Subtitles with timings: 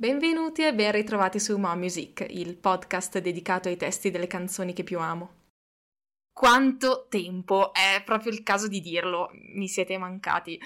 [0.00, 4.84] Benvenuti e ben ritrovati su Mo Music, il podcast dedicato ai testi delle canzoni che
[4.84, 5.30] più amo.
[6.32, 10.56] Quanto tempo, è proprio il caso di dirlo, mi siete mancati.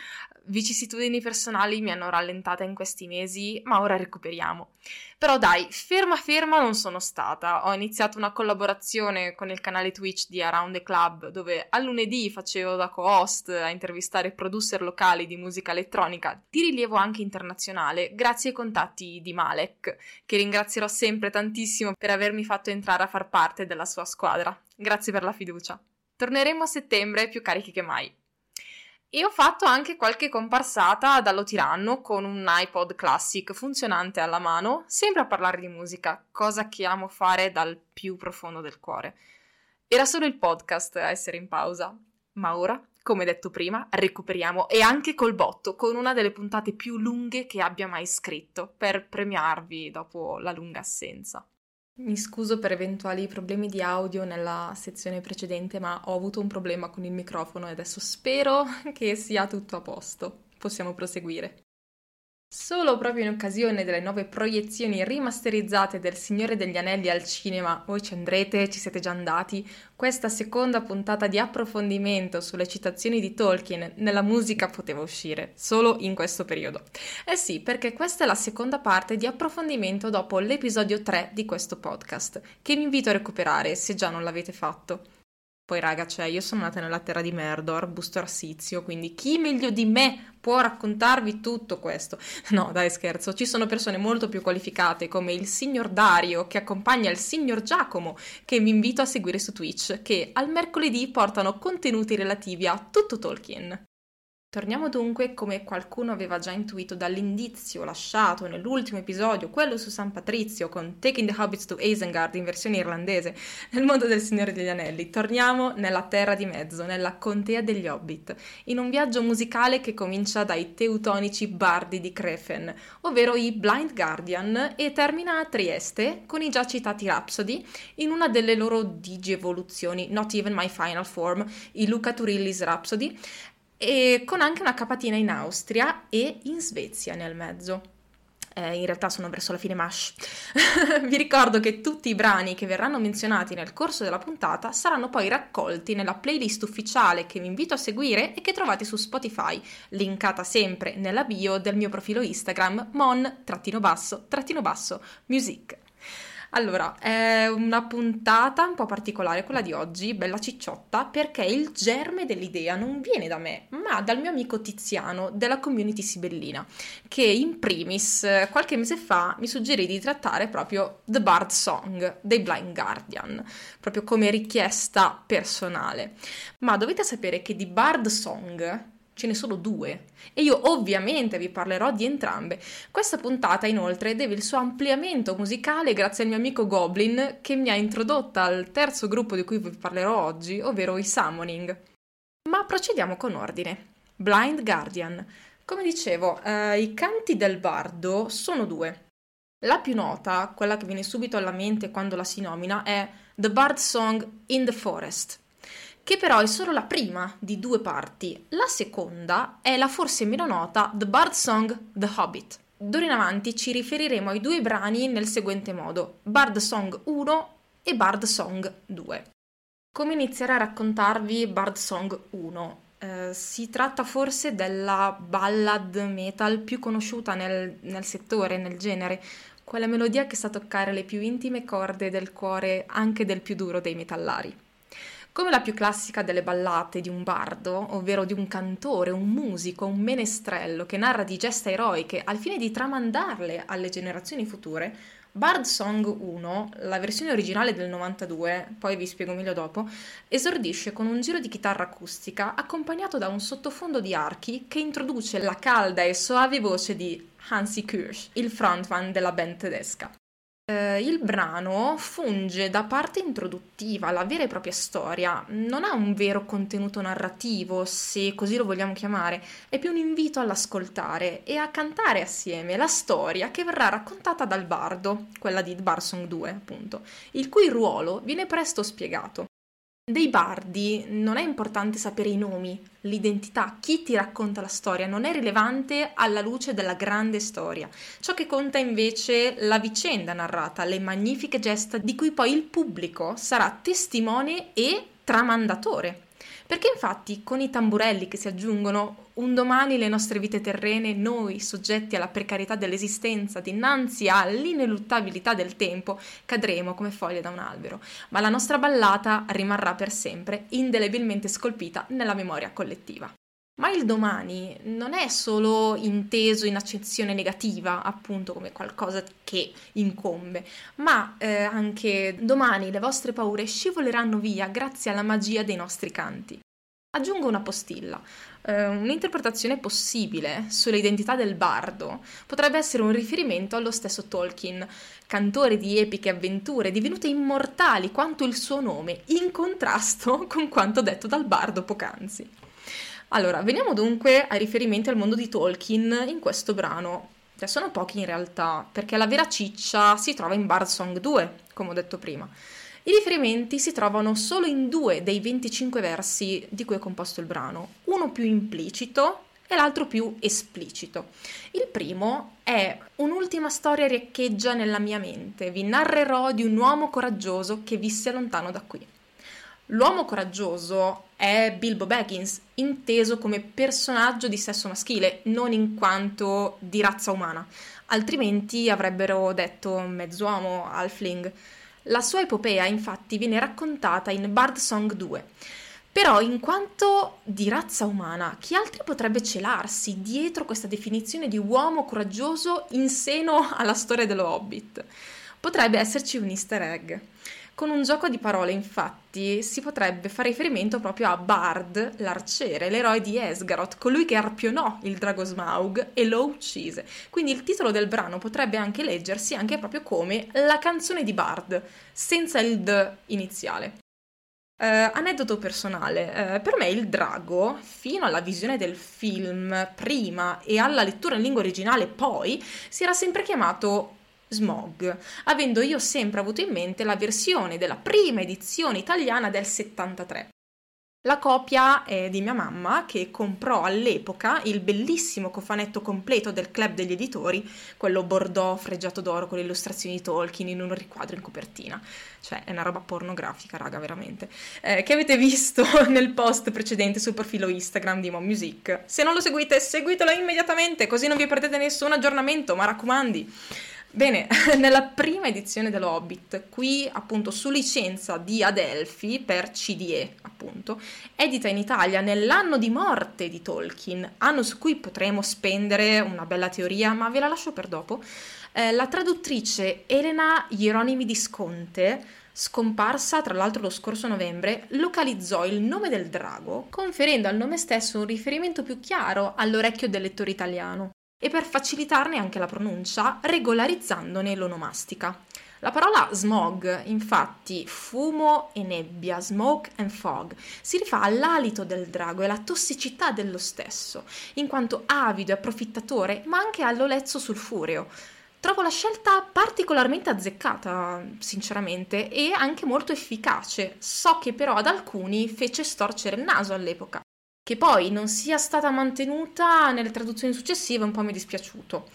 [0.46, 4.72] Vicissitudini personali mi hanno rallentata in questi mesi, ma ora recuperiamo.
[5.16, 7.66] Però dai, ferma ferma non sono stata.
[7.66, 12.28] Ho iniziato una collaborazione con il canale Twitch di Around the Club, dove al lunedì
[12.30, 18.50] facevo da co-host a intervistare producer locali di musica elettronica di rilievo anche internazionale, grazie
[18.50, 19.96] ai contatti di Malek,
[20.26, 24.58] che ringrazierò sempre tantissimo per avermi fatto entrare a far parte della sua squadra.
[24.74, 25.80] Grazie per la fiducia.
[26.16, 28.12] Torneremo a settembre più carichi che mai.
[29.14, 34.84] E ho fatto anche qualche comparsata dallo tiranno con un iPod Classic funzionante alla mano,
[34.86, 39.18] sempre a parlare di musica, cosa che amo fare dal più profondo del cuore.
[39.86, 41.94] Era solo il podcast a essere in pausa,
[42.36, 46.96] ma ora, come detto prima, recuperiamo e anche col botto, con una delle puntate più
[46.96, 51.46] lunghe che abbia mai scritto, per premiarvi dopo la lunga assenza.
[52.00, 56.90] Mi scuso per eventuali problemi di audio nella sezione precedente, ma ho avuto un problema
[56.90, 60.44] con il microfono e adesso spero che sia tutto a posto.
[60.58, 61.61] Possiamo proseguire.
[62.54, 68.02] Solo proprio in occasione delle nuove proiezioni rimasterizzate del Signore degli Anelli al cinema, voi
[68.02, 73.92] ci andrete, ci siete già andati, questa seconda puntata di approfondimento sulle citazioni di Tolkien
[73.96, 76.82] nella musica poteva uscire, solo in questo periodo.
[77.24, 81.78] Eh sì, perché questa è la seconda parte di approfondimento dopo l'episodio 3 di questo
[81.78, 85.21] podcast, che vi invito a recuperare se già non l'avete fatto.
[85.64, 89.70] Poi raga, cioè io sono nata nella terra di Merdor, busto arsizio, quindi chi meglio
[89.70, 92.18] di me può raccontarvi tutto questo?
[92.50, 97.10] No, dai scherzo, ci sono persone molto più qualificate come il signor Dario che accompagna
[97.10, 102.16] il signor Giacomo che vi invito a seguire su Twitch che al mercoledì portano contenuti
[102.16, 103.86] relativi a tutto Tolkien.
[104.52, 110.68] Torniamo dunque, come qualcuno aveva già intuito dall'indizio lasciato nell'ultimo episodio, quello su San Patrizio
[110.68, 113.34] con Taking the Hobbits to Isengard in versione irlandese,
[113.70, 115.08] nel mondo del Signore degli Anelli.
[115.08, 118.34] Torniamo nella Terra di Mezzo, nella Contea degli Hobbit,
[118.64, 124.74] in un viaggio musicale che comincia dai teutonici bardi di Crefen, ovvero i Blind Guardian,
[124.76, 130.34] e termina a Trieste con i già citati Rhapsody in una delle loro digievoluzioni, Not
[130.34, 133.18] Even My Final Form, i Luca Turilli's Rhapsody,
[133.82, 137.82] e con anche una capatina in Austria e in Svezia nel mezzo.
[138.54, 140.14] Eh, in realtà sono verso la fine Mash.
[141.08, 145.26] Vi ricordo che tutti i brani che verranno menzionati nel corso della puntata saranno poi
[145.26, 150.44] raccolti nella playlist ufficiale che vi invito a seguire e che trovate su Spotify, linkata
[150.44, 155.81] sempre nella bio del mio profilo Instagram mon-basso-music.
[156.54, 162.26] Allora, è una puntata un po' particolare quella di oggi, bella cicciotta, perché il germe
[162.26, 166.66] dell'idea non viene da me, ma dal mio amico Tiziano della community sibellina,
[167.08, 172.40] che in primis qualche mese fa mi suggerì di trattare proprio The Bard Song dei
[172.40, 173.42] Blind Guardian,
[173.80, 176.16] proprio come richiesta personale.
[176.58, 181.48] Ma dovete sapere che di Bard Song ce ne sono due e io ovviamente vi
[181.48, 182.60] parlerò di entrambe.
[182.90, 187.70] Questa puntata inoltre deve il suo ampliamento musicale grazie al mio amico Goblin che mi
[187.70, 191.76] ha introdotta al terzo gruppo di cui vi parlerò oggi, ovvero i Summoning.
[192.48, 193.90] Ma procediamo con ordine.
[194.16, 195.24] Blind Guardian.
[195.64, 199.06] Come dicevo, eh, i canti del bardo sono due.
[199.64, 203.50] La più nota, quella che viene subito alla mente quando la si nomina, è The
[203.50, 205.41] Bard Song in the Forest
[206.04, 208.46] che però è solo la prima di due parti.
[208.50, 212.58] La seconda è la forse meno nota The Bard Song The Hobbit.
[212.76, 217.48] D'ora in avanti ci riferiremo ai due brani nel seguente modo: Bard Song 1
[217.82, 219.30] e Bard Song 2.
[219.94, 222.80] Come iniziare a raccontarvi Bard Song 1?
[222.98, 229.22] Eh, si tratta forse della ballad metal più conosciuta nel, nel settore, nel genere,
[229.64, 233.80] quella melodia che sa toccare le più intime corde del cuore anche del più duro
[233.80, 234.61] dei metallari.
[235.32, 239.86] Come la più classica delle ballate di un bardo, ovvero di un cantore, un musico,
[239.86, 244.94] un menestrello che narra di gesta eroiche al fine di tramandarle alle generazioni future,
[245.32, 249.88] Bard Song 1, la versione originale del 92, poi vi spiego meglio dopo,
[250.28, 255.38] esordisce con un giro di chitarra acustica accompagnato da un sottofondo di archi che introduce
[255.38, 260.10] la calda e soave voce di Hansi Kirsch, il frontman della band tedesca.
[260.72, 266.14] Eh, il brano funge da parte introduttiva, la vera e propria storia, non ha un
[266.14, 271.68] vero contenuto narrativo, se così lo vogliamo chiamare, è più un invito all'ascoltare e a
[271.68, 277.02] cantare assieme la storia che verrà raccontata dal bardo, quella di Barsong 2, appunto,
[277.32, 279.51] il cui ruolo viene presto spiegato.
[280.04, 285.24] Dei bardi non è importante sapere i nomi, l'identità, chi ti racconta la storia, non
[285.24, 287.88] è rilevante alla luce della grande storia.
[288.18, 293.34] Ciò che conta invece la vicenda narrata, le magnifiche gesta di cui poi il pubblico
[293.36, 296.22] sarà testimone e tramandatore.
[296.66, 301.58] Perché infatti con i tamburelli che si aggiungono, un domani le nostre vite terrene, noi
[301.60, 308.00] soggetti alla precarietà dell'esistenza, dinanzi all'ineluttabilità del tempo, cadremo come foglie da un albero,
[308.30, 313.32] ma la nostra ballata rimarrà per sempre indelebilmente scolpita nella memoria collettiva.
[313.80, 320.64] Ma il domani non è solo inteso in accezione negativa, appunto come qualcosa che incombe,
[320.96, 326.60] ma eh, anche domani le vostre paure scivoleranno via grazie alla magia dei nostri canti.
[327.14, 328.20] Aggiungo una postilla.
[328.64, 334.86] Uh, un'interpretazione possibile sull'identità del bardo potrebbe essere un riferimento allo stesso Tolkien,
[335.26, 341.26] cantore di epiche avventure divenute immortali quanto il suo nome, in contrasto con quanto detto
[341.26, 342.48] dal bardo poc'anzi.
[343.34, 347.30] Allora, veniamo dunque ai riferimenti al mondo di Tolkien in questo brano.
[347.58, 351.54] Cioè, sono pochi in realtà, perché la vera ciccia si trova in Bard Song 2,
[351.72, 352.48] come ho detto prima.
[353.04, 357.46] I riferimenti si trovano solo in due dei 25 versi di cui è composto il
[357.46, 361.30] brano, uno più implicito e l'altro più esplicito.
[361.72, 367.82] Il primo è Un'ultima storia riecheggia nella mia mente, vi narrerò di un uomo coraggioso
[367.82, 369.04] che visse lontano da qui.
[369.86, 377.00] L'uomo coraggioso è Bilbo Baggins, inteso come personaggio di sesso maschile, non in quanto di
[377.00, 377.66] razza umana,
[378.06, 381.52] altrimenti avrebbero detto mezz'uomo, halfling.
[382.06, 385.44] La sua epopea infatti viene raccontata in Bard Song 2.
[386.10, 392.04] Però in quanto di razza umana, chi altri potrebbe celarsi dietro questa definizione di uomo
[392.04, 395.04] coraggioso in seno alla storia dello Hobbit?
[395.58, 397.18] Potrebbe esserci un easter egg.
[397.74, 403.22] Con un gioco di parole, infatti, si potrebbe fare riferimento proprio a Bard, l'arciere, l'eroe
[403.22, 407.06] di Esgaroth, colui che arpionò il drago Smaug e lo uccise.
[407.30, 411.82] Quindi il titolo del brano potrebbe anche leggersi anche proprio come La canzone di Bard,
[412.12, 414.00] senza il d iniziale.
[414.82, 420.78] Uh, aneddoto personale, uh, per me il drago, fino alla visione del film prima e
[420.78, 424.16] alla lettura in lingua originale poi, si era sempre chiamato
[424.52, 430.48] Smog, avendo io sempre avuto in mente la versione della prima edizione italiana del 73.
[431.24, 436.94] La copia è di mia mamma che comprò all'epoca il bellissimo cofanetto completo del club
[436.94, 437.64] degli editori,
[437.96, 442.02] quello bordeaux freggiato d'oro con le illustrazioni di Tolkien in un riquadro in copertina.
[442.40, 444.48] Cioè è una roba pornografica, raga, veramente.
[444.80, 449.02] Eh, che avete visto nel post precedente sul profilo Instagram di Mon Music.
[449.06, 453.48] Se non lo seguite, seguitelo immediatamente, così non vi perdete nessun aggiornamento, ma raccomandi.
[454.14, 461.00] Bene, nella prima edizione dello Hobbit, qui appunto su licenza di Adelphi per CDE, appunto,
[461.34, 466.68] edita in Italia nell'anno di morte di Tolkien, anno su cui potremo spendere una bella
[466.68, 468.22] teoria, ma ve la lascio per dopo,
[468.72, 472.22] eh, la traduttrice Elena Hieronimi Disconte,
[472.52, 478.18] scomparsa tra l'altro lo scorso novembre, localizzò il nome del drago, conferendo al nome stesso
[478.18, 481.12] un riferimento più chiaro all'orecchio del lettore italiano
[481.44, 485.36] e per facilitarne anche la pronuncia, regolarizzandone l'onomastica.
[485.80, 492.42] La parola smog, infatti, fumo e nebbia, smoke and fog, si rifà all'alito del drago
[492.42, 494.22] e alla tossicità dello stesso,
[494.54, 498.06] in quanto avido e approfittatore, ma anche all'olezzo sulfureo.
[498.60, 503.96] Trovo la scelta particolarmente azzeccata, sinceramente, e anche molto efficace.
[503.98, 507.21] So che però ad alcuni fece storcere il naso all'epoca.
[507.64, 512.08] Che poi non sia stata mantenuta nelle traduzioni successive un po' mi è dispiaciuto,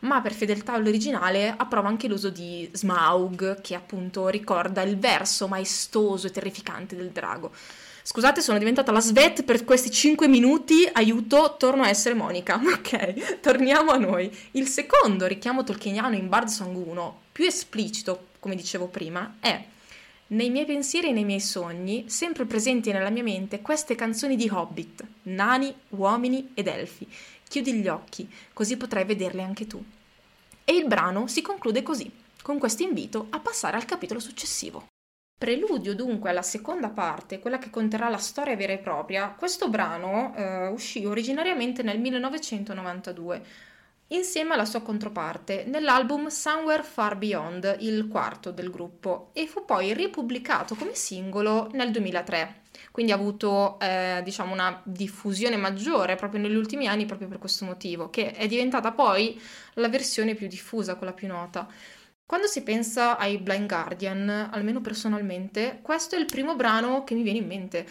[0.00, 6.26] ma per fedeltà all'originale approva anche l'uso di Smaug, che appunto ricorda il verso maestoso
[6.26, 7.52] e terrificante del drago.
[8.02, 12.58] Scusate, sono diventata la Svet per questi 5 minuti, aiuto, torno a essere Monica.
[12.64, 14.34] Ok, torniamo a noi.
[14.52, 19.72] Il secondo richiamo tolkieniano in Bard Song 1, più esplicito, come dicevo prima, è
[20.28, 24.48] nei miei pensieri e nei miei sogni, sempre presenti nella mia mente, queste canzoni di
[24.50, 27.06] hobbit, nani, uomini ed elfi.
[27.46, 29.82] Chiudi gli occhi, così potrai vederle anche tu.
[30.64, 32.10] E il brano si conclude così,
[32.42, 34.86] con questo invito a passare al capitolo successivo.
[35.36, 40.34] Preludio dunque alla seconda parte, quella che conterrà la storia vera e propria, questo brano
[40.34, 43.44] eh, uscì originariamente nel 1992
[44.14, 49.92] insieme alla sua controparte nell'album Somewhere Far Beyond, il quarto del gruppo, e fu poi
[49.92, 52.62] ripubblicato come singolo nel 2003.
[52.90, 57.64] Quindi ha avuto eh, diciamo una diffusione maggiore proprio negli ultimi anni proprio per questo
[57.64, 59.40] motivo, che è diventata poi
[59.74, 61.68] la versione più diffusa, quella più nota.
[62.26, 67.22] Quando si pensa ai Blind Guardian, almeno personalmente, questo è il primo brano che mi
[67.22, 67.86] viene in mente.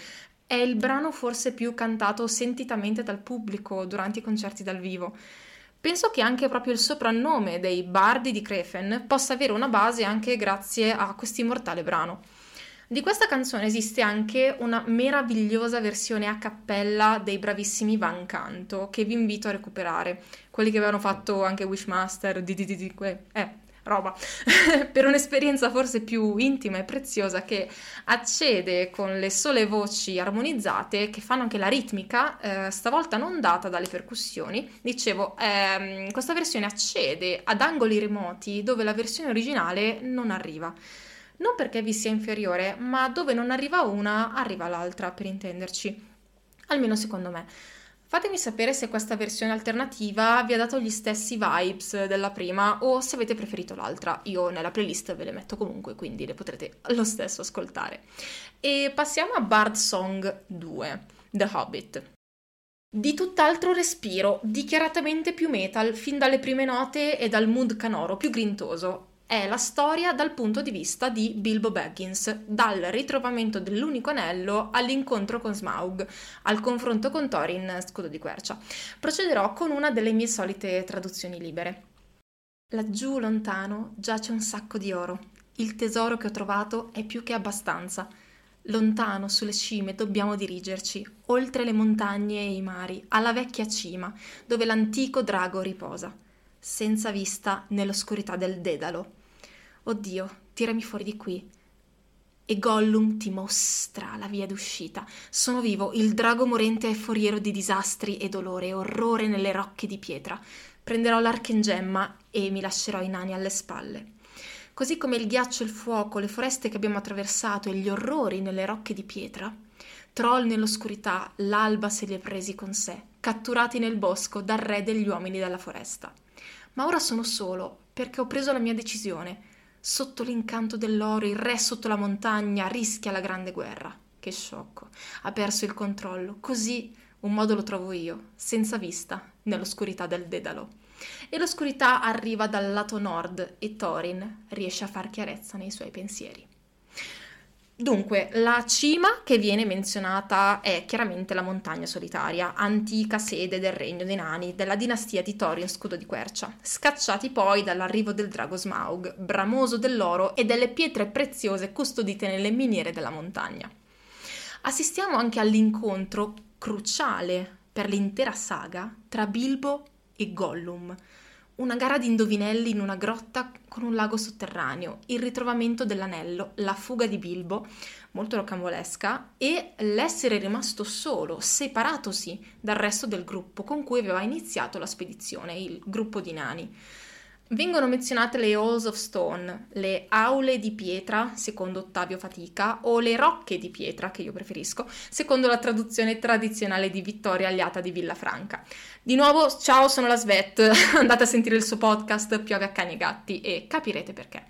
[0.46, 5.16] È il brano forse più cantato sentitamente dal pubblico durante i concerti dal vivo.
[5.84, 10.38] Penso che anche proprio il soprannome dei Bardi di Krefen possa avere una base anche
[10.38, 12.22] grazie a questo immortale brano.
[12.88, 19.04] Di questa canzone esiste anche una meravigliosa versione a cappella dei bravissimi Van Canto che
[19.04, 20.22] vi invito a recuperare.
[20.52, 22.94] Quelli che avevano fatto anche Wishmaster, di, di, di, di
[23.34, 23.50] eh,
[23.84, 24.16] roba,
[24.92, 27.70] per un'esperienza forse più intima e preziosa che
[28.06, 33.70] accede con le sole voci armonizzate che fanno anche la ritmica, eh, stavolta non data
[33.70, 34.80] dalle percussioni.
[34.82, 40.74] Dicevo, ehm, questa versione accede ad angoli remoti dove la versione originale non arriva.
[41.38, 46.12] Non perché vi sia inferiore, ma dove non arriva una, arriva l'altra, per intenderci.
[46.68, 47.46] Almeno secondo me.
[48.14, 53.02] Fatemi sapere se questa versione alternativa vi ha dato gli stessi vibes della prima o
[53.02, 54.22] se avete preferito l'altra.
[54.26, 58.02] Io nella playlist ve le metto comunque, quindi le potrete lo stesso ascoltare.
[58.60, 62.04] E passiamo a Bard Song 2, The Hobbit.
[62.88, 68.30] Di tutt'altro respiro, dichiaratamente più metal, fin dalle prime note e dal mood canoro più
[68.30, 74.70] grintoso è la storia dal punto di vista di Bilbo Baggins, dal ritrovamento dell'unico anello
[74.72, 76.08] all'incontro con Smaug,
[76.44, 78.60] al confronto con Thorin, scudo di quercia.
[79.00, 81.84] Procederò con una delle mie solite traduzioni libere.
[82.74, 85.20] Laggiù lontano giace un sacco di oro.
[85.58, 88.08] Il tesoro che ho trovato è più che abbastanza.
[88.68, 94.14] Lontano sulle cime dobbiamo dirigerci, oltre le montagne e i mari, alla vecchia cima,
[94.46, 96.16] dove l'antico drago riposa,
[96.64, 99.12] senza vista nell'oscurità del Dedalo.
[99.84, 101.46] Oddio, tirami fuori di qui.
[102.46, 105.06] E Gollum ti mostra la via d'uscita.
[105.30, 109.98] Sono vivo, il drago morente è foriero di disastri e dolore orrore nelle rocche di
[109.98, 110.40] pietra.
[110.82, 114.12] Prenderò l'archengemma e mi lascerò i nani alle spalle.
[114.74, 118.66] Così come il ghiaccio il fuoco, le foreste che abbiamo attraversato e gli orrori nelle
[118.66, 119.54] rocche di pietra,
[120.14, 125.10] troll nell'oscurità, l'alba se li ha presi con sé, catturati nel bosco dal re degli
[125.10, 126.14] uomini della foresta.
[126.74, 129.52] Ma ora sono solo, perché ho preso la mia decisione
[129.86, 133.94] Sotto l'incanto dell'oro, il re sotto la montagna rischia la grande guerra.
[134.18, 134.88] Che sciocco.
[135.24, 136.38] Ha perso il controllo.
[136.40, 140.76] Così un modo lo trovo io, senza vista, nell'oscurità del Dedalo.
[141.28, 146.48] E l'oscurità arriva dal lato nord e Thorin riesce a far chiarezza nei suoi pensieri.
[147.76, 154.06] Dunque, la cima che viene menzionata è chiaramente la montagna solitaria, antica sede del regno
[154.06, 159.16] dei nani della dinastia di Thorin Scudo di Quercia, scacciati poi dall'arrivo del drago Smaug,
[159.16, 163.70] bramoso dell'oro e delle pietre preziose custodite nelle miniere della montagna.
[164.62, 169.84] Assistiamo anche all'incontro cruciale per l'intera saga tra Bilbo
[170.16, 170.96] e Gollum,
[171.56, 176.74] una gara di indovinelli in una grotta con un lago sotterraneo, il ritrovamento dell'anello, la
[176.74, 177.68] fuga di Bilbo,
[178.12, 184.80] molto rocambolesca, e l'essere rimasto solo, separatosi dal resto del gruppo con cui aveva iniziato
[184.80, 186.76] la spedizione, il gruppo di nani.
[187.50, 193.16] Vengono menzionate le Halls of Stone, le aule di pietra, secondo Ottavio Fatica, o le
[193.16, 198.64] rocche di pietra, che io preferisco, secondo la traduzione tradizionale di Vittoria Aliata di Villafranca.
[199.04, 202.94] Di nuovo, ciao, sono la Svet, andate a sentire il suo podcast Piove a cani
[202.94, 204.46] e gatti e capirete perché.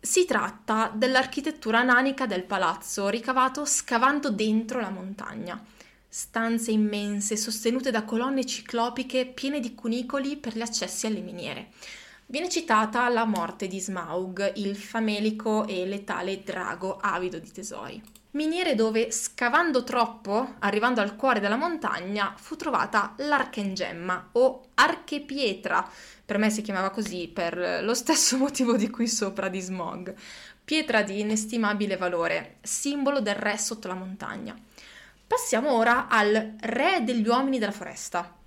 [0.00, 5.62] Si tratta dell'architettura nanica del palazzo, ricavato scavando dentro la montagna.
[6.08, 11.68] Stanze immense sostenute da colonne ciclopiche piene di cunicoli per gli accessi alle miniere
[12.30, 18.00] viene citata la morte di Smaug, il famelico e letale drago avido di tesori.
[18.32, 25.90] Miniere dove, scavando troppo, arrivando al cuore della montagna, fu trovata l'archengemma o archepietra,
[26.24, 30.14] per me si chiamava così per lo stesso motivo di qui sopra di Smog,
[30.64, 34.56] pietra di inestimabile valore, simbolo del re sotto la montagna.
[35.26, 38.38] Passiamo ora al re degli uomini della foresta,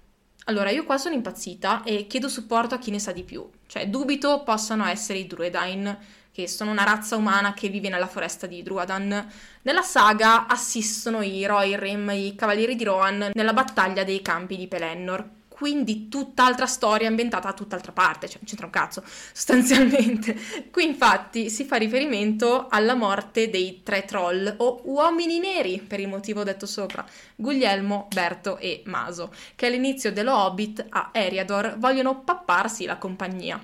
[0.46, 3.48] allora, io qua sono impazzita e chiedo supporto a chi ne sa di più.
[3.66, 5.98] Cioè, dubito possano essere i Druedain,
[6.32, 9.32] che sono una razza umana che vive nella foresta di Druadan.
[9.62, 15.42] Nella saga assistono i Rohirrim, i cavalieri di Rohan, nella battaglia dei campi di Pelennor
[15.64, 20.38] quindi tutt'altra storia ambientata da tutt'altra parte, cioè non c'entra un cazzo sostanzialmente.
[20.70, 26.10] Qui infatti si fa riferimento alla morte dei tre troll o uomini neri, per il
[26.10, 27.06] motivo detto sopra,
[27.38, 33.58] Guglielmo, Berto e Maso, che all'inizio dello Hobbit a Eriador vogliono papparsi la compagnia.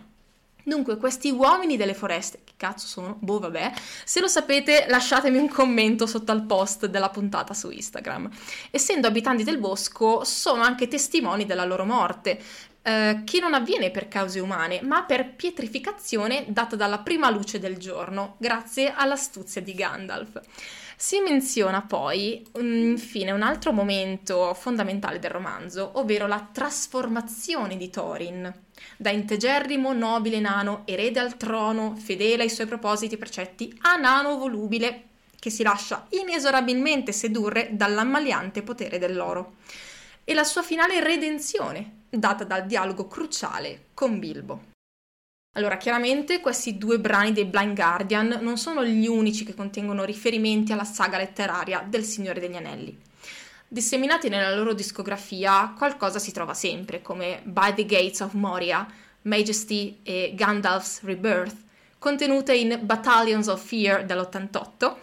[0.64, 3.16] Dunque, questi uomini delle foreste, cazzo sono?
[3.20, 3.72] Boh, vabbè.
[4.04, 8.30] Se lo sapete, lasciatemi un commento sotto al post della puntata su Instagram.
[8.70, 12.38] Essendo abitanti del bosco, sono anche testimoni della loro morte,
[12.82, 17.78] eh, che non avviene per cause umane, ma per pietrificazione data dalla prima luce del
[17.78, 20.42] giorno, grazie all'astuzia di Gandalf.
[21.02, 28.54] Si menziona poi, infine, un altro momento fondamentale del romanzo, ovvero la trasformazione di Thorin.
[28.98, 34.38] Da integerrimo, nobile nano, erede al trono, fedele ai suoi propositi e precetti, a nano
[34.38, 35.04] volubile
[35.40, 39.54] che si lascia inesorabilmente sedurre dall'ammaliante potere dell'oro.
[40.26, 44.69] E la sua finale redenzione, data dal dialogo cruciale con Bilbo.
[45.60, 50.72] Allora, chiaramente questi due brani dei Blind Guardian non sono gli unici che contengono riferimenti
[50.72, 52.98] alla saga letteraria del Signore degli Anelli.
[53.68, 58.88] Disseminati nella loro discografia, qualcosa si trova sempre, come By the Gates of Moria,
[59.24, 61.58] Majesty e Gandalf's Rebirth,
[61.98, 64.96] contenute in Battalions of Fear dell'88,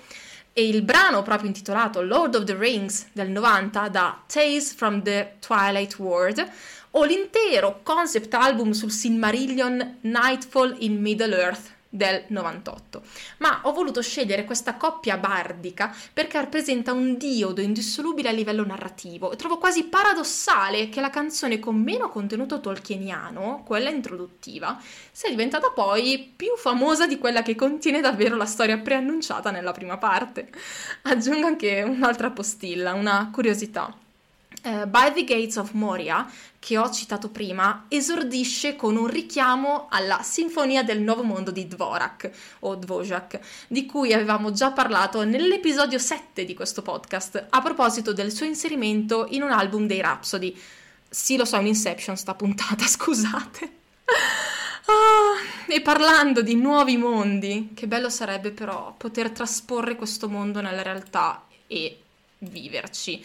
[0.58, 5.34] e il brano proprio intitolato Lord of the Rings del 90 da Tales from the
[5.38, 6.50] Twilight World,
[6.92, 13.02] o l'intero concept album sul Silmarillion Nightfall in Middle-earth del 98.
[13.38, 19.32] Ma ho voluto scegliere questa coppia bardica perché rappresenta un diodo indissolubile a livello narrativo
[19.32, 25.70] e trovo quasi paradossale che la canzone con meno contenuto tolkieniano, quella introduttiva, sia diventata
[25.70, 30.50] poi più famosa di quella che contiene davvero la storia preannunciata nella prima parte.
[31.02, 34.04] Aggiungo anche un'altra postilla, una curiosità.
[34.66, 40.22] Uh, By the Gates of Moria, che ho citato prima, esordisce con un richiamo alla
[40.24, 42.28] Sinfonia del Nuovo Mondo di Dvorak,
[42.60, 48.32] o Dvorak, di cui avevamo già parlato nell'episodio 7 di questo podcast, a proposito del
[48.32, 50.52] suo inserimento in un album dei Rhapsody.
[51.08, 53.72] Sì, lo so, è un Inception sta puntata, scusate.
[54.86, 60.82] Ah, e parlando di nuovi mondi, che bello sarebbe però poter trasporre questo mondo nella
[60.82, 62.00] realtà e
[62.38, 63.24] viverci.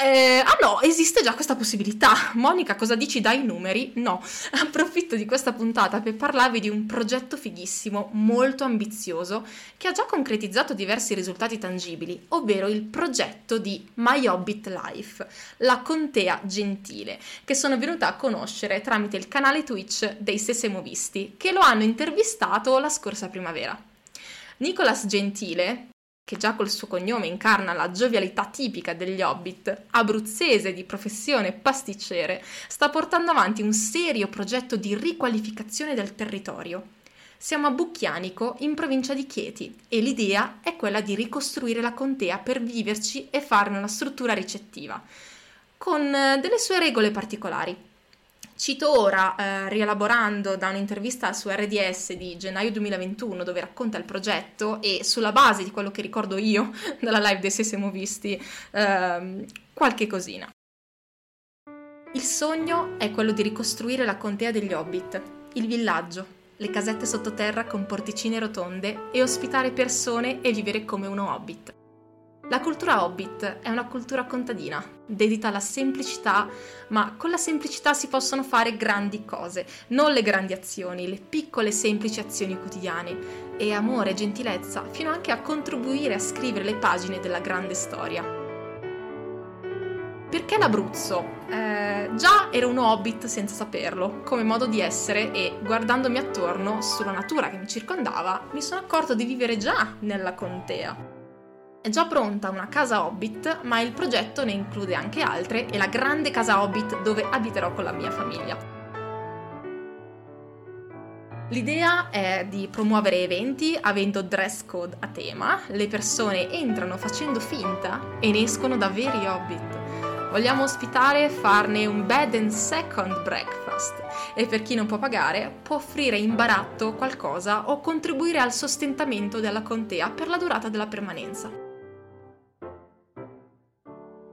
[0.00, 2.30] Eh, ah no, esiste già questa possibilità.
[2.34, 3.20] Monica, cosa dici?
[3.20, 3.90] Dai numeri?
[3.96, 4.22] No.
[4.62, 9.44] Approfitto di questa puntata per parlarvi di un progetto fighissimo, molto ambizioso,
[9.76, 15.26] che ha già concretizzato diversi risultati tangibili, ovvero il progetto di My Hobbit Life,
[15.58, 21.50] la contea gentile, che sono venuta a conoscere tramite il canale Twitch dei Sesemovisti, che
[21.50, 23.76] lo hanno intervistato la scorsa primavera.
[24.58, 25.88] Nicolas Gentile,
[26.28, 32.44] che già col suo cognome incarna la giovialità tipica degli hobbit, abruzzese di professione pasticcere,
[32.68, 36.88] sta portando avanti un serio progetto di riqualificazione del territorio.
[37.38, 42.36] Siamo a Bucchianico, in provincia di Chieti, e l'idea è quella di ricostruire la contea
[42.36, 45.02] per viverci e farne una struttura ricettiva,
[45.78, 47.74] con eh, delle sue regole particolari.
[48.58, 54.82] Cito ora, eh, rielaborando da un'intervista su RDS di gennaio 2021 dove racconta il progetto
[54.82, 58.36] e sulla base di quello che ricordo io dalla live dei Se siamo visti,
[58.72, 60.50] eh, qualche cosina.
[62.14, 67.64] Il sogno è quello di ricostruire la contea degli Hobbit, il villaggio, le casette sottoterra
[67.64, 71.77] con porticine rotonde e ospitare persone e vivere come uno Hobbit.
[72.50, 76.48] La cultura hobbit è una cultura contadina, dedita alla semplicità,
[76.88, 81.70] ma con la semplicità si possono fare grandi cose, non le grandi azioni, le piccole
[81.70, 87.20] semplici azioni quotidiane, e amore e gentilezza, fino anche a contribuire a scrivere le pagine
[87.20, 88.24] della grande storia.
[90.30, 91.36] Perché l'Abruzzo?
[91.50, 97.12] Eh, già ero un hobbit senza saperlo, come modo di essere e guardandomi attorno sulla
[97.12, 101.17] natura che mi circondava, mi sono accorto di vivere già nella contea.
[101.88, 105.86] È già pronta una casa Hobbit, ma il progetto ne include anche altre e la
[105.86, 108.58] grande casa Hobbit dove abiterò con la mia famiglia.
[111.48, 118.18] L'idea è di promuovere eventi avendo dress code a tema, le persone entrano facendo finta
[118.20, 120.30] e ne escono da veri hobbit.
[120.30, 123.94] Vogliamo ospitare e farne un bed and second breakfast
[124.34, 129.40] e per chi non può pagare può offrire in baratto qualcosa o contribuire al sostentamento
[129.40, 131.67] della contea per la durata della permanenza.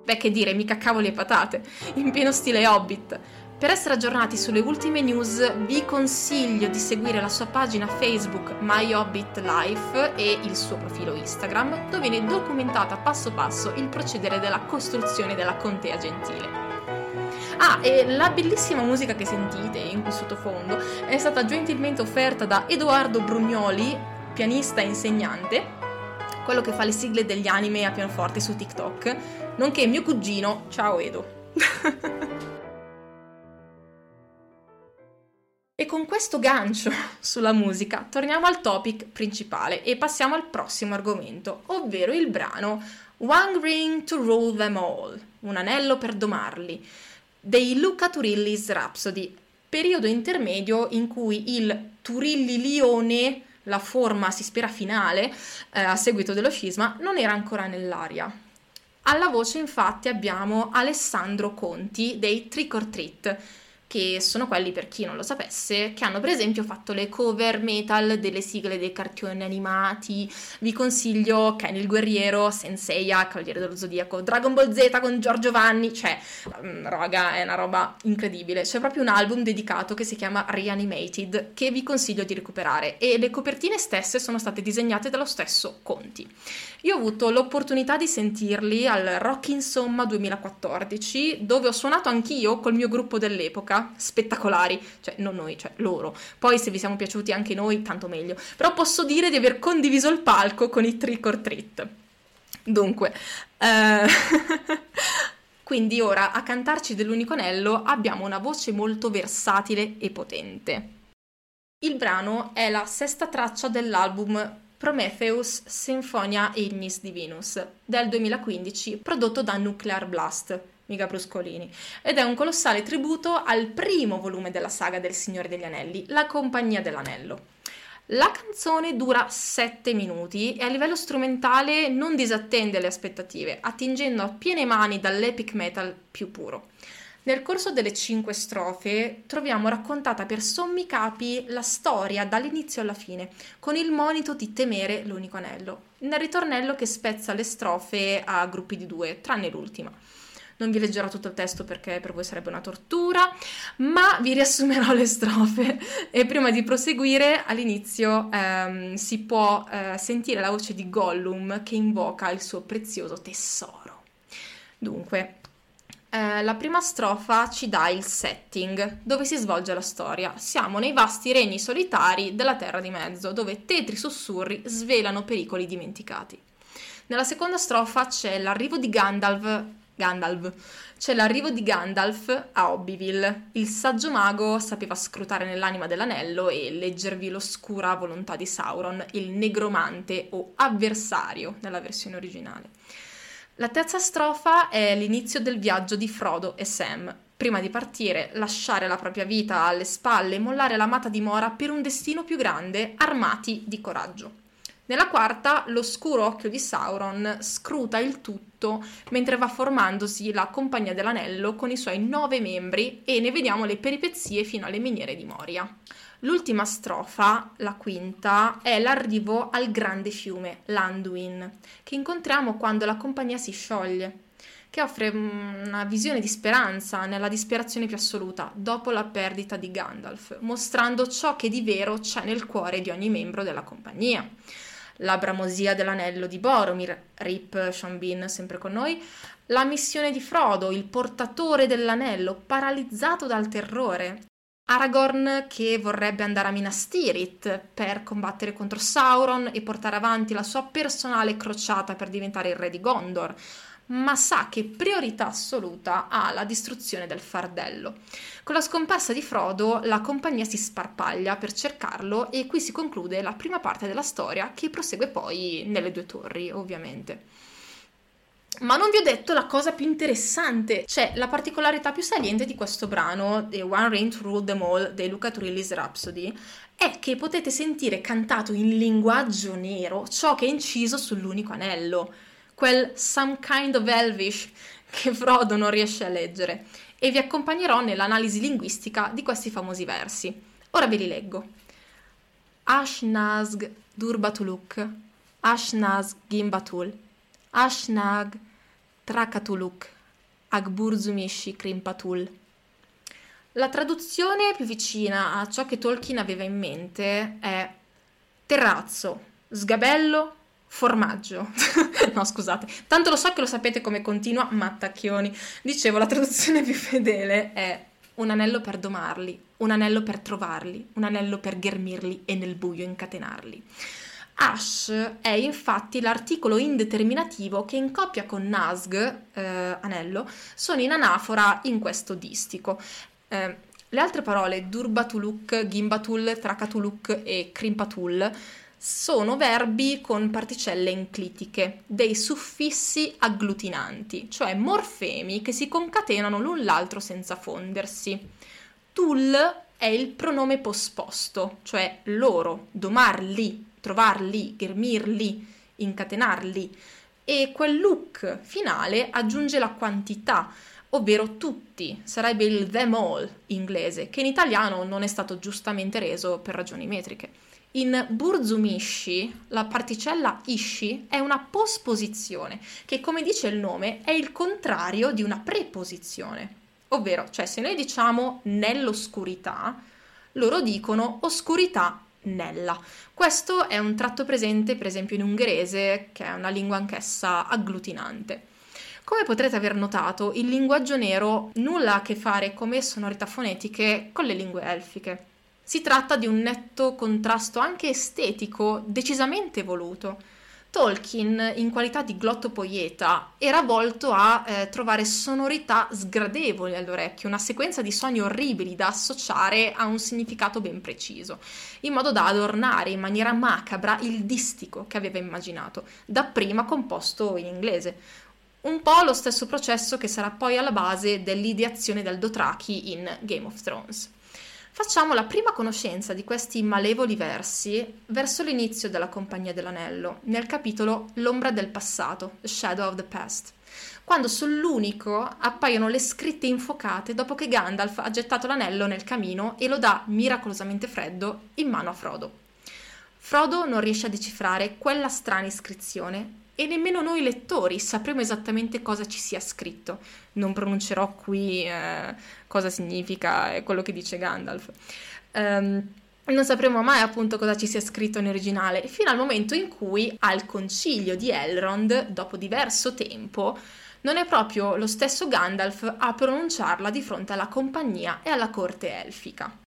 [0.06, 1.64] Beh, che dire, mica cavoli e patate,
[1.96, 3.20] in pieno stile Hobbit.
[3.58, 8.94] Per essere aggiornati sulle ultime news vi consiglio di seguire la sua pagina Facebook My
[8.94, 14.60] Hobbit Life e il suo profilo Instagram, dove viene documentata passo passo il procedere della
[14.60, 16.48] costruzione della contea gentile.
[17.58, 22.66] Ah, e la bellissima musica che sentite in qui sottofondo è stata gentilmente offerta da
[22.68, 23.98] Edoardo Brugnoli,
[24.34, 25.64] pianista e insegnante,
[26.44, 31.00] quello che fa le sigle degli anime a pianoforte su TikTok, nonché mio cugino, ciao
[31.00, 31.34] Edo.
[35.76, 41.64] e con questo gancio sulla musica torniamo al topic principale e passiamo al prossimo argomento,
[41.68, 42.84] ovvero il brano
[43.18, 46.86] One Ring to Rule Them All, un anello per domarli,
[47.40, 49.34] dei Luca Turilli's Rhapsody,
[49.70, 55.34] periodo intermedio in cui il Turilli-Lione, la forma si spera finale
[55.72, 58.44] eh, a seguito dello scisma, non era ancora nell'aria.
[59.08, 63.38] Alla voce infatti abbiamo Alessandro Conti dei Trick or Treat,
[63.88, 67.62] che sono quelli, per chi non lo sapesse, che hanno per esempio fatto le cover
[67.62, 70.32] metal delle sigle dei cartoni animati.
[70.60, 75.94] Vi consiglio Ken il Guerriero, Senseiya, Cavaliere dello Zodiaco, Dragon Ball Z con Giorgio Vanni,
[75.94, 76.18] cioè,
[76.64, 78.64] mm, raga, è una roba incredibile.
[78.64, 83.18] C'è proprio un album dedicato che si chiama Reanimated, che vi consiglio di recuperare, e
[83.18, 86.28] le copertine stesse sono state disegnate dallo stesso Conti.
[86.82, 92.76] Io ho avuto l'opportunità di sentirli al Rock Insomma 2014, dove ho suonato anch'io col
[92.76, 96.16] mio gruppo dell'epoca, spettacolari, cioè non noi, cioè loro.
[96.38, 98.36] Poi se vi siamo piaciuti anche noi, tanto meglio.
[98.56, 101.88] Però posso dire di aver condiviso il palco con i Trick or Treat.
[102.64, 103.14] Dunque,
[103.58, 104.08] eh...
[105.66, 110.90] quindi ora a cantarci dell'unico anello abbiamo una voce molto versatile e potente.
[111.80, 119.58] Il brano è la sesta traccia dell'album Prometheus Sinfonia Ignis Divinus del 2015, prodotto da
[119.58, 121.72] Nuclear Blast, mica Bruscolini,
[122.02, 126.26] ed è un colossale tributo al primo volume della saga del Signore degli Anelli, La
[126.26, 127.54] Compagnia dell'Anello.
[128.10, 134.30] La canzone dura 7 minuti e a livello strumentale non disattende le aspettative, attingendo a
[134.30, 136.68] piene mani dall'epic metal più puro.
[137.24, 143.30] Nel corso delle cinque strofe troviamo raccontata per sommi capi la storia dall'inizio alla fine,
[143.58, 148.78] con il monito di temere l'unico anello, nel ritornello che spezza le strofe a gruppi
[148.78, 149.92] di due, tranne l'ultima.
[150.58, 153.30] Non vi leggerò tutto il testo perché per voi sarebbe una tortura,
[153.78, 155.80] ma vi riassumerò le strofe
[156.12, 161.76] e prima di proseguire all'inizio ehm, si può eh, sentire la voce di Gollum che
[161.76, 164.04] invoca il suo prezioso tesoro.
[164.78, 165.40] Dunque,
[166.10, 170.34] eh, la prima strofa ci dà il setting dove si svolge la storia.
[170.38, 176.40] Siamo nei vasti regni solitari della Terra di Mezzo, dove tetri sussurri svelano pericoli dimenticati.
[177.08, 179.64] Nella seconda strofa c'è l'arrivo di Gandalf,
[179.96, 180.52] Gandalf.
[180.98, 183.50] C'è l'arrivo di Gandalf a Hobbyville.
[183.54, 190.28] Il saggio mago sapeva scrutare nell'anima dell'anello e leggervi l'oscura volontà di Sauron, il negromante
[190.32, 192.70] o avversario nella versione originale.
[193.56, 197.16] La terza strofa è l'inizio del viaggio di Frodo e Sam.
[197.38, 201.82] Prima di partire, lasciare la propria vita alle spalle e mollare l'amata dimora per un
[201.82, 204.44] destino più grande, armati di coraggio.
[204.88, 211.56] Nella quarta, l'oscuro occhio di Sauron scruta il tutto mentre va formandosi la Compagnia dell'Anello
[211.56, 215.68] con i suoi nove membri e ne vediamo le peripezie fino alle miniere di Moria.
[216.20, 223.38] L'ultima strofa, la quinta, è l'arrivo al grande fiume, l'Anduin, che incontriamo quando la compagnia
[223.38, 224.20] si scioglie,
[224.70, 230.38] che offre una visione di speranza nella disperazione più assoluta dopo la perdita di Gandalf,
[230.42, 234.28] mostrando ciò che di vero c'è nel cuore di ogni membro della compagnia.
[235.00, 239.02] La bramosia dell'anello di Boromir, Rip Sean Bean sempre con noi,
[239.48, 244.22] la missione di Frodo, il portatore dell'anello, paralizzato dal terrore,
[244.68, 250.42] Aragorn che vorrebbe andare a Minas Tirith per combattere contro Sauron e portare avanti la
[250.42, 253.36] sua personale crociata per diventare il re di Gondor,
[253.88, 257.96] ma sa che priorità assoluta ha la distruzione del fardello.
[258.44, 263.22] Con la scomparsa di Frodo la compagnia si sparpaglia per cercarlo e qui si conclude
[263.22, 267.44] la prima parte della storia che prosegue poi nelle due torri, ovviamente.
[268.62, 272.56] Ma non vi ho detto la cosa più interessante, cioè la particolarità più saliente di
[272.56, 276.34] questo brano, The One Ring to Rule Them All, dei Luca Turilli's Rhapsody,
[276.74, 282.14] è che potete sentire cantato in linguaggio nero ciò che è inciso sull'unico anello,
[282.56, 284.50] quel Some Kind of Elvish
[284.90, 286.66] che Frodo non riesce a leggere,
[286.98, 290.34] e vi accompagnerò nell'analisi linguistica di questi famosi versi.
[290.72, 291.48] Ora ve li leggo.
[292.64, 293.64] Ashnazg
[293.94, 294.88] Durbatuluk,
[295.42, 296.98] Ashnazg Gimbatul,
[297.52, 298.38] Ashnag
[299.04, 299.90] Trakatuluk,
[300.50, 302.28] Agburzumishi Krimpatul.
[303.52, 307.72] La traduzione più vicina a ciò che Tolkien aveva in mente è
[308.46, 310.36] terrazzo, sgabello,
[310.76, 311.52] formaggio.
[312.14, 315.34] no, scusate, tanto lo so che lo sapete come continua, ma attacchioni.
[315.62, 317.86] Dicevo, la traduzione più fedele è
[318.16, 322.84] un anello per domarli, un anello per trovarli, un anello per ghermirli e nel buio
[322.84, 323.64] incatenarli.
[324.38, 328.94] Ash è infatti l'articolo indeterminativo che in coppia con Nasg,
[329.32, 332.78] eh, anello, sono in anafora in questo distico.
[333.30, 333.56] Eh,
[333.88, 338.30] le altre parole Durbatuluk, Gimbatul, Trakatuluk e Krimpatul
[338.88, 347.00] sono verbi con particelle enclitiche, dei suffissi agglutinanti, cioè morfemi che si concatenano l'un l'altro
[347.00, 348.30] senza fondersi.
[348.94, 349.36] Tul
[349.76, 356.78] è il pronome posposto, cioè loro, domarli, trovarli, ghermirli, incatenarli.
[357.24, 360.52] E quel look finale aggiunge la quantità,
[360.90, 366.38] ovvero tutti, sarebbe il them all inglese, che in italiano non è stato giustamente reso
[366.38, 367.45] per ragioni metriche.
[367.76, 374.32] In Burzumishi la particella ishi è una posposizione, che come dice il nome è il
[374.32, 376.56] contrario di una preposizione.
[376.90, 379.78] Ovvero, cioè se noi diciamo nell'oscurità,
[380.34, 382.80] loro dicono oscurità nella.
[383.14, 388.54] Questo è un tratto presente per esempio in ungherese, che è una lingua anch'essa agglutinante.
[389.04, 394.12] Come potrete aver notato, il linguaggio nero nulla ha a che fare come sonorità fonetiche
[394.14, 395.34] con le lingue elfiche.
[395.68, 400.22] Si tratta di un netto contrasto anche estetico decisamente voluto.
[400.70, 407.82] Tolkien, in qualità di glottopoieta, era volto a eh, trovare sonorità sgradevoli all'orecchio, una sequenza
[407.82, 411.40] di suoni orribili da associare a un significato ben preciso,
[411.80, 417.48] in modo da adornare in maniera macabra il distico che aveva immaginato, dapprima composto in
[417.48, 417.98] inglese
[418.62, 423.46] un po' lo stesso processo che sarà poi alla base dell'ideazione del Dothraki in Game
[423.48, 424.12] of Thrones.
[424.78, 431.12] Facciamo la prima conoscenza di questi malevoli versi verso l'inizio della Compagnia dell'Anello, nel capitolo
[431.14, 433.54] L'ombra del passato, The Shadow of the Past,
[434.04, 439.70] quando sull'unico appaiono le scritte infocate dopo che Gandalf ha gettato l'anello nel camino e
[439.70, 442.32] lo dà miracolosamente freddo in mano a Frodo.
[443.16, 449.06] Frodo non riesce a decifrare quella strana iscrizione e nemmeno noi lettori sapremo esattamente cosa
[449.06, 450.00] ci sia scritto.
[450.34, 452.16] Non pronuncerò qui eh,
[452.48, 454.70] cosa significa quello che dice Gandalf.
[455.34, 455.84] Um,
[456.28, 460.16] non sapremo mai appunto cosa ci sia scritto in originale, fino al momento in cui
[460.20, 463.58] al concilio di Elrond, dopo diverso tempo,
[464.02, 469.04] non è proprio lo stesso Gandalf a pronunciarla di fronte alla compagnia e alla corte
[469.04, 469.65] elfica.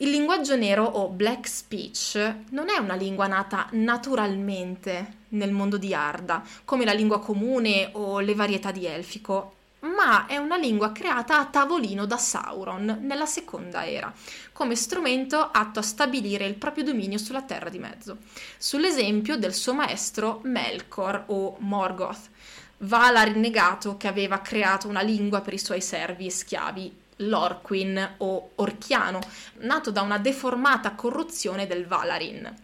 [0.00, 5.92] Il linguaggio nero o black speech non è una lingua nata naturalmente nel mondo di
[5.92, 11.40] Arda, come la lingua comune o le varietà di elfico, ma è una lingua creata
[11.40, 14.14] a tavolino da Sauron nella seconda era,
[14.52, 18.18] come strumento atto a stabilire il proprio dominio sulla Terra di Mezzo,
[18.56, 22.30] sull'esempio del suo maestro Melkor o Morgoth,
[22.82, 28.50] Valar rinnegato che aveva creato una lingua per i suoi servi e schiavi l'Orquin o
[28.56, 29.20] Orchiano,
[29.58, 32.54] nato da una deformata corruzione del Valarin.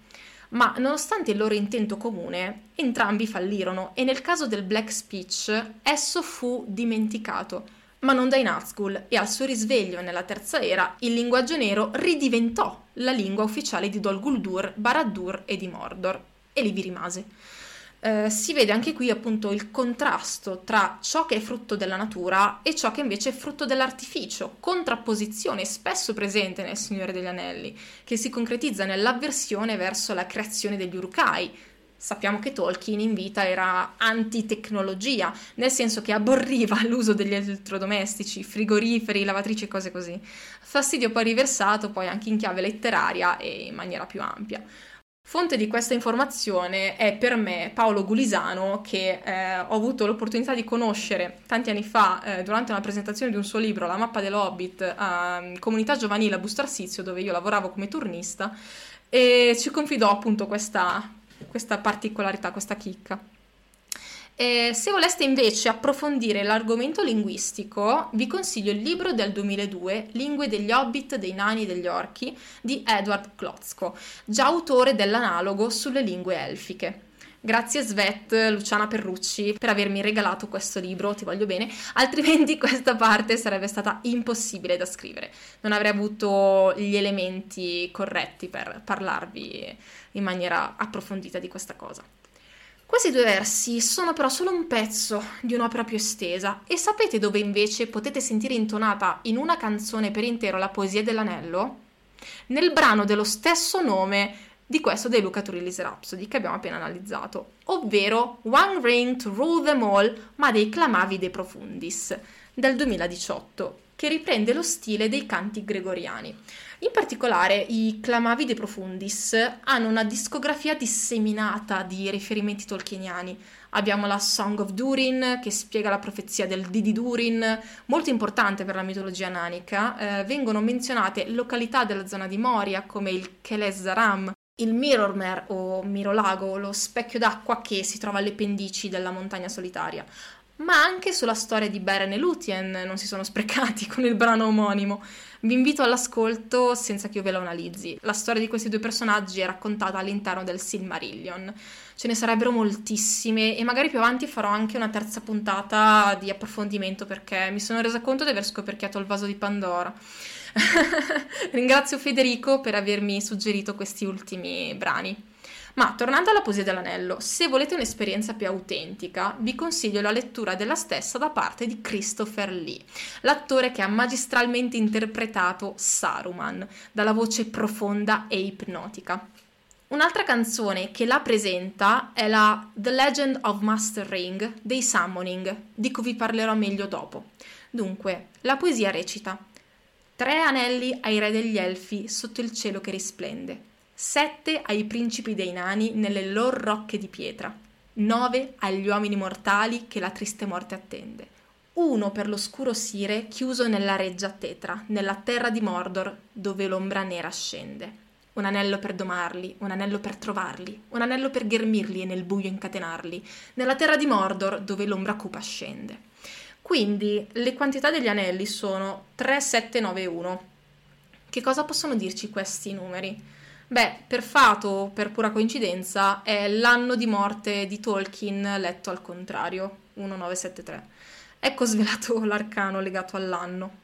[0.50, 6.22] Ma nonostante il loro intento comune, entrambi fallirono e nel caso del Black Speech esso
[6.22, 7.64] fu dimenticato,
[8.00, 12.82] ma non dai Nazgûl e al suo risveglio nella terza era il linguaggio nero ridiventò
[12.94, 16.22] la lingua ufficiale di Dol Guldur, Barad-dûr e di Mordor.
[16.52, 17.24] E lì vi rimase
[18.04, 22.60] eh, si vede anche qui appunto il contrasto tra ciò che è frutto della natura
[22.62, 28.18] e ciò che invece è frutto dell'artificio, contrapposizione spesso presente nel Signore degli Anelli, che
[28.18, 31.50] si concretizza nell'avversione verso la creazione degli Urukai.
[31.96, 39.24] Sappiamo che Tolkien in vita era antitecnologia, nel senso che aborriva l'uso degli elettrodomestici, frigoriferi,
[39.24, 40.20] lavatrici e cose così.
[40.60, 44.62] Fastidio poi riversato poi anche in chiave letteraria e in maniera più ampia.
[45.26, 50.64] Fonte di questa informazione è per me Paolo Gulisano, che eh, ho avuto l'opportunità di
[50.64, 54.94] conoscere tanti anni fa eh, durante una presentazione di un suo libro, La mappa dell'Hobbit,
[54.96, 58.54] a Comunità Giovanile a Busto Arsizio, dove io lavoravo come turnista,
[59.08, 61.10] e ci confidò appunto questa,
[61.48, 63.33] questa particolarità, questa chicca.
[64.36, 70.72] E se voleste invece approfondire l'argomento linguistico, vi consiglio il libro del 2002, Lingue degli
[70.72, 77.12] Hobbit, dei Nani e degli Orchi, di Edward Klotzko, già autore dell'analogo sulle lingue elfiche.
[77.38, 83.36] Grazie Svet, Luciana Perrucci, per avermi regalato questo libro, ti voglio bene, altrimenti questa parte
[83.36, 85.30] sarebbe stata impossibile da scrivere.
[85.60, 89.76] Non avrei avuto gli elementi corretti per parlarvi
[90.12, 92.02] in maniera approfondita di questa cosa.
[92.86, 97.38] Questi due versi sono però solo un pezzo di un'opera più estesa e sapete dove
[97.38, 101.78] invece potete sentire intonata in una canzone per intero la poesia dell'anello?
[102.46, 107.52] Nel brano dello stesso nome di questo dei Luca Turillis Rhapsody che abbiamo appena analizzato,
[107.64, 112.16] ovvero One Ring to Rule Them All, ma dei Clamavi de Profundis,
[112.52, 116.34] del 2018, che riprende lo stile dei canti gregoriani.
[116.80, 123.38] In particolare i Clamavi de Profundis hanno una discografia disseminata di riferimenti tolkieniani.
[123.70, 128.74] Abbiamo la Song of Durin che spiega la profezia del Didi Durin, molto importante per
[128.74, 130.20] la mitologia nanica.
[130.20, 135.82] Eh, vengono menzionate località della zona di Moria come il Keles Zaram, il Mirrormer o
[135.82, 140.04] Mirolago, lo specchio d'acqua che si trova alle pendici della montagna solitaria
[140.56, 144.46] ma anche sulla storia di Beren e Lúthien non si sono sprecati con il brano
[144.46, 145.02] omonimo.
[145.40, 147.98] Vi invito all'ascolto senza che io ve lo analizzi.
[148.02, 151.52] La storia di questi due personaggi è raccontata all'interno del Silmarillion.
[151.96, 157.04] Ce ne sarebbero moltissime e magari più avanti farò anche una terza puntata di approfondimento
[157.04, 159.92] perché mi sono resa conto di aver scoperchiato il vaso di Pandora.
[161.52, 165.32] Ringrazio Federico per avermi suggerito questi ultimi brani.
[165.74, 170.76] Ma tornando alla poesia dell'anello, se volete un'esperienza più autentica, vi consiglio la lettura della
[170.76, 172.80] stessa da parte di Christopher Lee,
[173.22, 179.26] l'attore che ha magistralmente interpretato Saruman, dalla voce profonda e ipnotica.
[179.88, 185.90] Un'altra canzone che la presenta è la The Legend of Master Ring dei Summoning, di
[185.90, 187.30] cui vi parlerò meglio dopo.
[187.70, 189.36] Dunque, la poesia recita:
[190.14, 195.52] Tre anelli ai re degli elfi sotto il cielo che risplende sette ai principi dei
[195.52, 197.56] nani nelle loro rocche di pietra,
[197.94, 201.28] nove agli uomini mortali che la triste morte attende,
[201.74, 207.30] uno per l'oscuro Sire chiuso nella reggia Tetra, nella terra di Mordor, dove l'ombra nera
[207.30, 208.02] scende.
[208.34, 212.48] Un anello per domarli, un anello per trovarli, un anello per ghermirli e nel buio
[212.48, 215.98] incatenarli, nella terra di Mordor, dove l'ombra cupa scende.
[216.62, 220.44] Quindi le quantità degli anelli sono 3, 7, 9, 1.
[221.28, 223.20] Che cosa possono dirci questi numeri?
[223.74, 229.78] Beh, per fato, per pura coincidenza, è l'anno di morte di Tolkien letto al contrario,
[229.94, 230.88] 1973.
[231.40, 233.78] Ecco svelato l'arcano legato all'anno.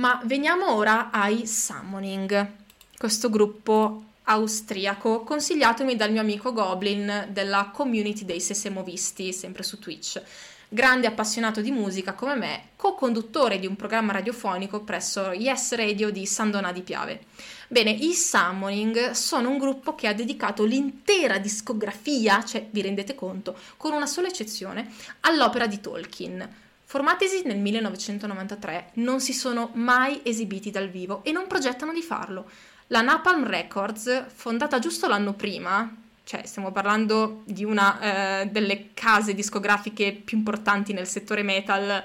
[0.00, 2.52] Ma veniamo ora ai Summoning,
[2.96, 10.22] questo gruppo austriaco consigliatomi dal mio amico Goblin della community dei Sesemovisti, sempre su Twitch
[10.68, 16.26] grande appassionato di musica come me, co-conduttore di un programma radiofonico presso Yes Radio di
[16.26, 17.24] Sandona di Piave.
[17.68, 23.58] Bene, i Summoning sono un gruppo che ha dedicato l'intera discografia, cioè vi rendete conto,
[23.76, 26.48] con una sola eccezione, all'opera di Tolkien.
[26.84, 32.48] Formatisi nel 1993, non si sono mai esibiti dal vivo e non progettano di farlo.
[32.88, 39.34] La Napalm Records, fondata giusto l'anno prima, cioè stiamo parlando di una eh, delle case
[39.34, 42.02] discografiche più importanti nel settore metal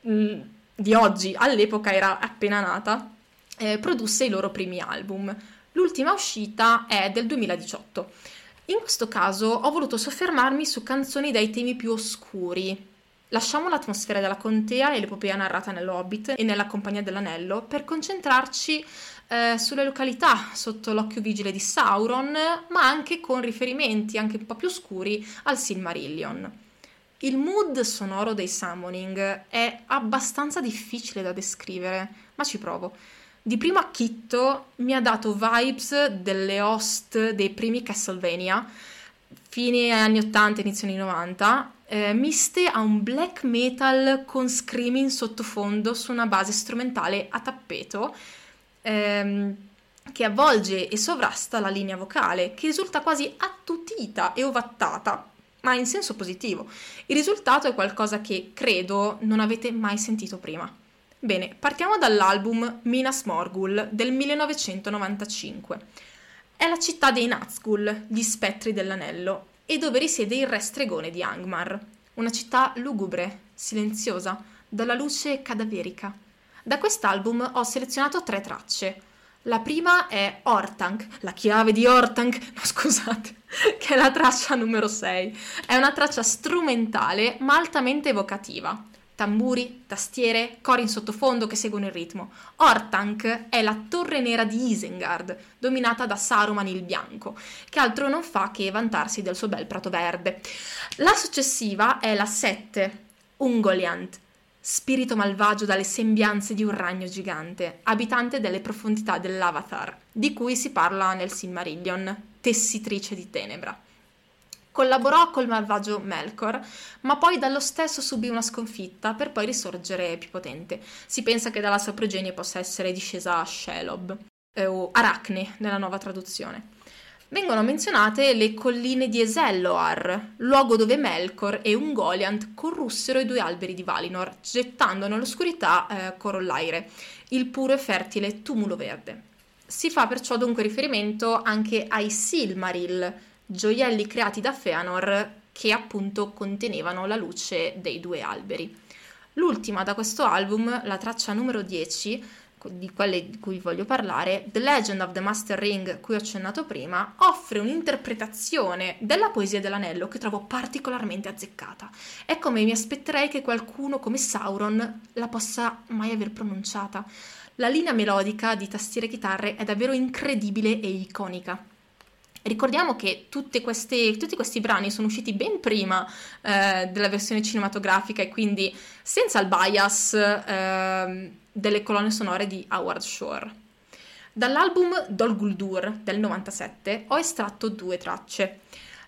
[0.00, 0.40] mh, mm,
[0.74, 3.10] di oggi, all'epoca era appena nata,
[3.58, 5.34] eh, produsse i loro primi album.
[5.72, 8.10] L'ultima uscita è del 2018.
[8.66, 12.88] In questo caso ho voluto soffermarmi su canzoni dai temi più oscuri.
[13.28, 18.84] Lasciamo l'atmosfera della contea e l'epopea narrata nell'Hobbit e nella Compagnia dell'Anello per concentrarci
[19.30, 22.32] eh, sulle località sotto l'occhio vigile di Sauron,
[22.68, 26.50] ma anche con riferimenti anche un po' più oscuri al Silmarillion.
[27.18, 32.96] Il mood sonoro dei summoning è abbastanza difficile da descrivere, ma ci provo.
[33.40, 38.68] Di primo acchitto mi ha dato vibes delle host dei primi Castlevania,
[39.48, 45.94] fine anni 80, inizio anni 90, eh, miste a un black metal con screaming sottofondo
[45.94, 48.12] su una base strumentale a tappeto
[48.82, 49.56] ehm,
[50.12, 55.28] che avvolge e sovrasta la linea vocale, che risulta quasi attutita e ovattata,
[55.60, 56.68] ma in senso positivo.
[57.06, 60.72] Il risultato è qualcosa che credo non avete mai sentito prima.
[61.18, 65.80] Bene, partiamo dall'album Minas Morgul del 1995.
[66.56, 71.22] È la città dei Nazgul, gli spettri dell'anello, e dove risiede il re stregone di
[71.22, 71.78] Angmar,
[72.14, 76.12] una città lugubre, silenziosa, dalla luce cadaverica
[76.62, 79.02] da quest'album ho selezionato tre tracce.
[79.44, 83.36] La prima è Ortank, la chiave di Ortank, no scusate,
[83.78, 85.38] che è la traccia numero 6.
[85.66, 88.84] È una traccia strumentale ma altamente evocativa.
[89.14, 92.32] Tamburi, tastiere, cori in sottofondo che seguono il ritmo.
[92.56, 98.22] Ortank è la torre nera di Isengard, dominata da Saruman il Bianco, che altro non
[98.22, 100.40] fa che vantarsi del suo bel prato verde.
[100.96, 103.04] La successiva è la 7,
[103.38, 104.18] Ungoliant,
[104.60, 110.70] spirito malvagio dalle sembianze di un ragno gigante, abitante delle profondità dell'Avatar, di cui si
[110.70, 113.78] parla nel Silmarillion, tessitrice di tenebra.
[114.70, 116.60] Collaborò col malvagio Melkor,
[117.00, 120.80] ma poi dallo stesso subì una sconfitta per poi risorgere più potente.
[121.06, 124.16] Si pensa che dalla sua progenie possa essere discesa Shelob,
[124.52, 126.78] eh, o Aracne nella nuova traduzione
[127.30, 133.74] vengono menzionate le colline di Eselloar, luogo dove Melkor e Ungoliant corrussero i due alberi
[133.74, 136.90] di Valinor, gettando nell'oscurità eh, Corollaire,
[137.28, 139.22] il puro e fertile tumulo verde.
[139.66, 143.14] Si fa perciò dunque riferimento anche ai Silmaril,
[143.46, 148.76] gioielli creati da Feanor che appunto contenevano la luce dei due alberi.
[149.34, 152.24] L'ultima da questo album, la traccia numero 10,
[152.68, 156.64] di quelle di cui voglio parlare, The Legend of the Master Ring, cui ho accennato
[156.64, 161.90] prima, offre un'interpretazione della poesia dell'anello che trovo particolarmente azzeccata.
[162.26, 167.04] È come mi aspetterei che qualcuno come Sauron la possa mai aver pronunciata.
[167.56, 171.69] La linea melodica di tastiere e chitarre è davvero incredibile e iconica.
[172.42, 173.26] Ricordiamo che
[173.62, 176.06] queste, tutti questi brani sono usciti ben prima
[176.40, 183.00] eh, della versione cinematografica e quindi senza il bias eh, delle colonne sonore di Howard
[183.00, 183.54] Shore.
[184.32, 188.60] Dall'album Dol Guldur del 97 ho estratto due tracce.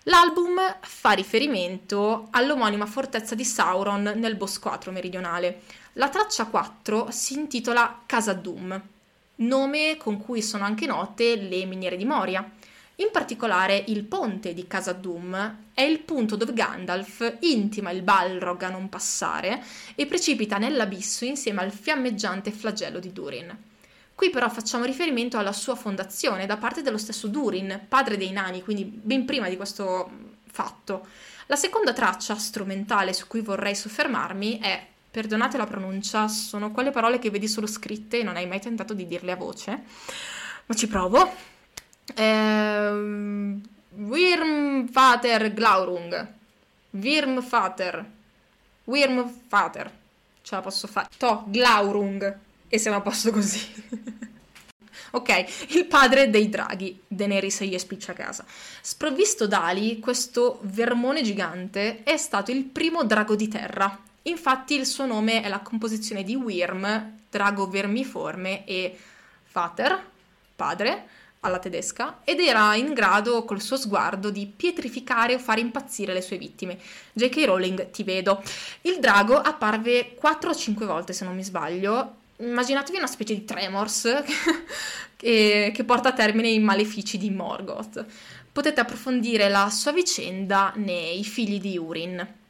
[0.03, 5.61] L'album fa riferimento all'omonima fortezza di Sauron nel Bosquatro meridionale.
[5.93, 8.81] La traccia 4 si intitola Casa Doom,
[9.35, 12.47] nome con cui sono anche note le miniere di Moria.
[12.97, 18.61] In particolare il ponte di Casa Doom è il punto dove Gandalf intima il Balrog
[18.61, 19.63] a non passare
[19.95, 23.57] e precipita nell'abisso insieme al fiammeggiante flagello di Durin.
[24.13, 28.61] Qui però facciamo riferimento alla sua fondazione da parte dello stesso Durin, padre dei nani,
[28.61, 30.11] quindi ben prima di questo
[30.45, 31.07] fatto.
[31.47, 37.17] La seconda traccia strumentale su cui vorrei soffermarmi è, perdonate la pronuncia, sono quelle parole
[37.17, 39.83] che vedi solo scritte e non hai mai tentato di dirle a voce,
[40.67, 41.52] ma ci provo.
[42.15, 43.61] Ehm,
[43.95, 46.27] Wirmvater Glaurung.
[46.91, 48.05] Wirmvater.
[48.85, 49.91] Wirmvater.
[50.41, 51.07] Ce la posso fare.
[51.17, 52.37] To, Glaurung.
[52.67, 53.61] E siamo a posto così.
[55.11, 55.45] ok,
[55.75, 58.45] il padre dei draghi, Daenerys gli spiccia a casa.
[58.81, 63.97] Sprovvisto d'ali, questo vermone gigante è stato il primo drago di terra.
[64.23, 68.97] Infatti il suo nome è la composizione di Wyrm, drago vermiforme, e
[69.51, 70.03] Vater,
[70.55, 71.07] padre,
[71.43, 76.21] alla tedesca ed era in grado col suo sguardo di pietrificare o fare impazzire le
[76.21, 76.77] sue vittime.
[77.13, 77.45] J.K.
[77.45, 78.41] Rowling, ti vedo.
[78.81, 82.15] Il drago apparve 4 o 5 volte se non mi sbaglio.
[82.37, 84.23] Immaginatevi una specie di Tremors
[85.15, 88.05] che, che porta a termine i malefici di Morgoth.
[88.51, 92.41] Potete approfondire la sua vicenda nei Figli di Urin.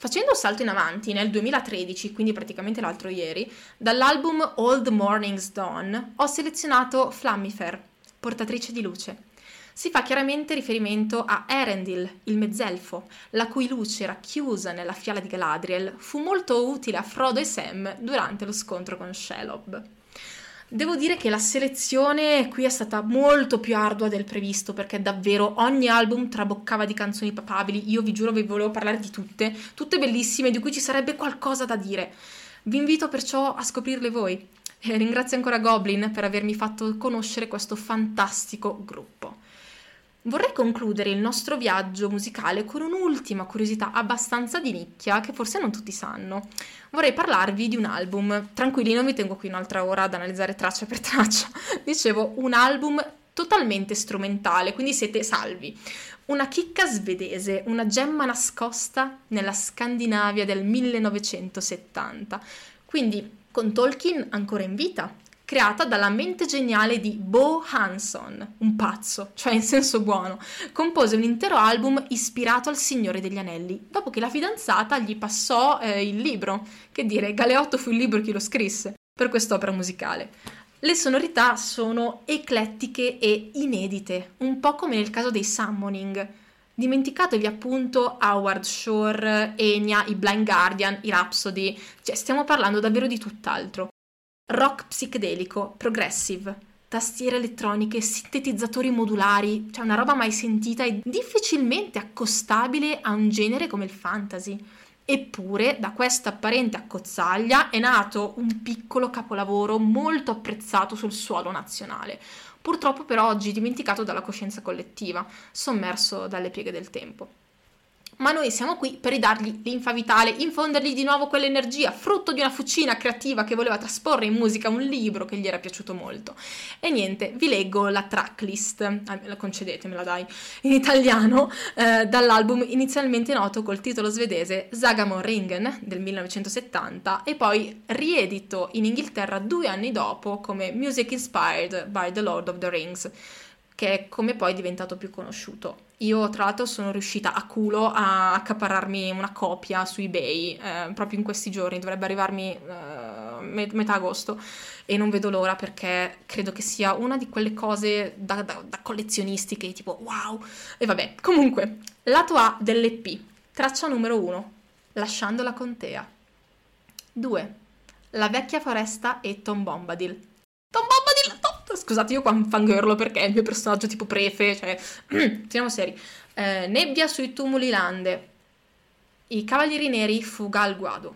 [0.00, 6.12] Facendo un salto in avanti nel 2013, quindi praticamente l'altro ieri, dall'album Old Morning's Dawn
[6.14, 7.82] ho selezionato Flammifer,
[8.18, 9.26] portatrice di luce.
[9.72, 15.28] Si fa chiaramente riferimento a Erendil, il mezzelfo, la cui luce racchiusa nella fiala di
[15.28, 19.82] Galadriel fu molto utile a Frodo e Sam durante lo scontro con Shelob.
[20.70, 25.54] Devo dire che la selezione qui è stata molto più ardua del previsto perché davvero
[25.58, 27.88] ogni album traboccava di canzoni papabili.
[27.90, 31.64] Io vi giuro vi volevo parlare di tutte, tutte bellissime di cui ci sarebbe qualcosa
[31.64, 32.12] da dire.
[32.64, 34.46] Vi invito perciò a scoprirle voi.
[34.80, 39.36] E ringrazio ancora Goblin per avermi fatto conoscere questo fantastico gruppo.
[40.22, 45.72] Vorrei concludere il nostro viaggio musicale con un'ultima curiosità abbastanza di nicchia che forse non
[45.72, 46.48] tutti sanno.
[46.90, 48.50] Vorrei parlarvi di un album.
[48.52, 51.48] Tranquilli, non vi tengo qui un'altra ora ad analizzare traccia per traccia.
[51.82, 53.02] Dicevo, un album
[53.32, 55.76] totalmente strumentale, quindi siete salvi.
[56.26, 62.42] Una chicca svedese, una gemma nascosta nella Scandinavia del 1970.
[62.84, 65.12] Quindi con Tolkien ancora in vita,
[65.44, 70.38] creata dalla mente geniale di Bo Hanson, un pazzo, cioè in senso buono,
[70.70, 75.80] compose un intero album ispirato al Signore degli Anelli, dopo che la fidanzata gli passò
[75.80, 80.30] eh, il libro, che dire, Galeotto fu il libro che lo scrisse, per quest'opera musicale.
[80.78, 86.28] Le sonorità sono eclettiche e inedite, un po' come nel caso dei Summoning,
[86.78, 93.18] Dimenticatevi appunto Howard Shore, Enya, i Blind Guardian, i Rhapsody, cioè stiamo parlando davvero di
[93.18, 93.88] tutt'altro.
[94.52, 96.56] Rock psichedelico, progressive,
[96.86, 103.66] tastiere elettroniche, sintetizzatori modulari, cioè una roba mai sentita e difficilmente accostabile a un genere
[103.66, 104.56] come il fantasy.
[105.04, 112.20] Eppure da questa apparente accozzaglia è nato un piccolo capolavoro molto apprezzato sul suolo nazionale,
[112.68, 117.46] purtroppo però oggi dimenticato dalla coscienza collettiva, sommerso dalle pieghe del tempo
[118.18, 122.50] ma noi siamo qui per ridargli linfa vitale, infondergli di nuovo quell'energia, frutto di una
[122.50, 126.34] fucina creativa che voleva trasporre in musica un libro che gli era piaciuto molto.
[126.80, 130.26] E niente, vi leggo la tracklist, eh, concedetemela dai,
[130.62, 137.82] in italiano, eh, dall'album inizialmente noto col titolo svedese Sagamon Ringen del 1970 e poi
[137.86, 143.10] riedito in Inghilterra due anni dopo come Music Inspired by the Lord of the Rings
[143.74, 145.86] che è come poi è diventato più conosciuto.
[145.98, 151.18] Io tra l'altro sono riuscita a culo a accaparrarmi una copia su eBay eh, proprio
[151.18, 154.40] in questi giorni, dovrebbe arrivarmi eh, metà agosto
[154.84, 158.78] e non vedo l'ora perché credo che sia una di quelle cose da, da, da
[158.80, 160.40] collezionisti che tipo wow.
[160.78, 163.20] E vabbè, comunque, lato A dell'EP,
[163.52, 164.52] traccia numero 1,
[164.92, 166.08] lasciando la contea.
[167.12, 167.54] 2.
[168.10, 170.12] La vecchia foresta e Tom Bombadil.
[170.70, 171.07] Tom Bombadil!
[171.88, 174.78] Scusate, io qua fangirlo perché è il mio personaggio tipo prefe, cioè...
[175.48, 175.98] Siamo seri.
[176.34, 178.28] Eh, nebbia sui tumuli lande.
[179.28, 181.14] I cavalieri neri fuga al guado.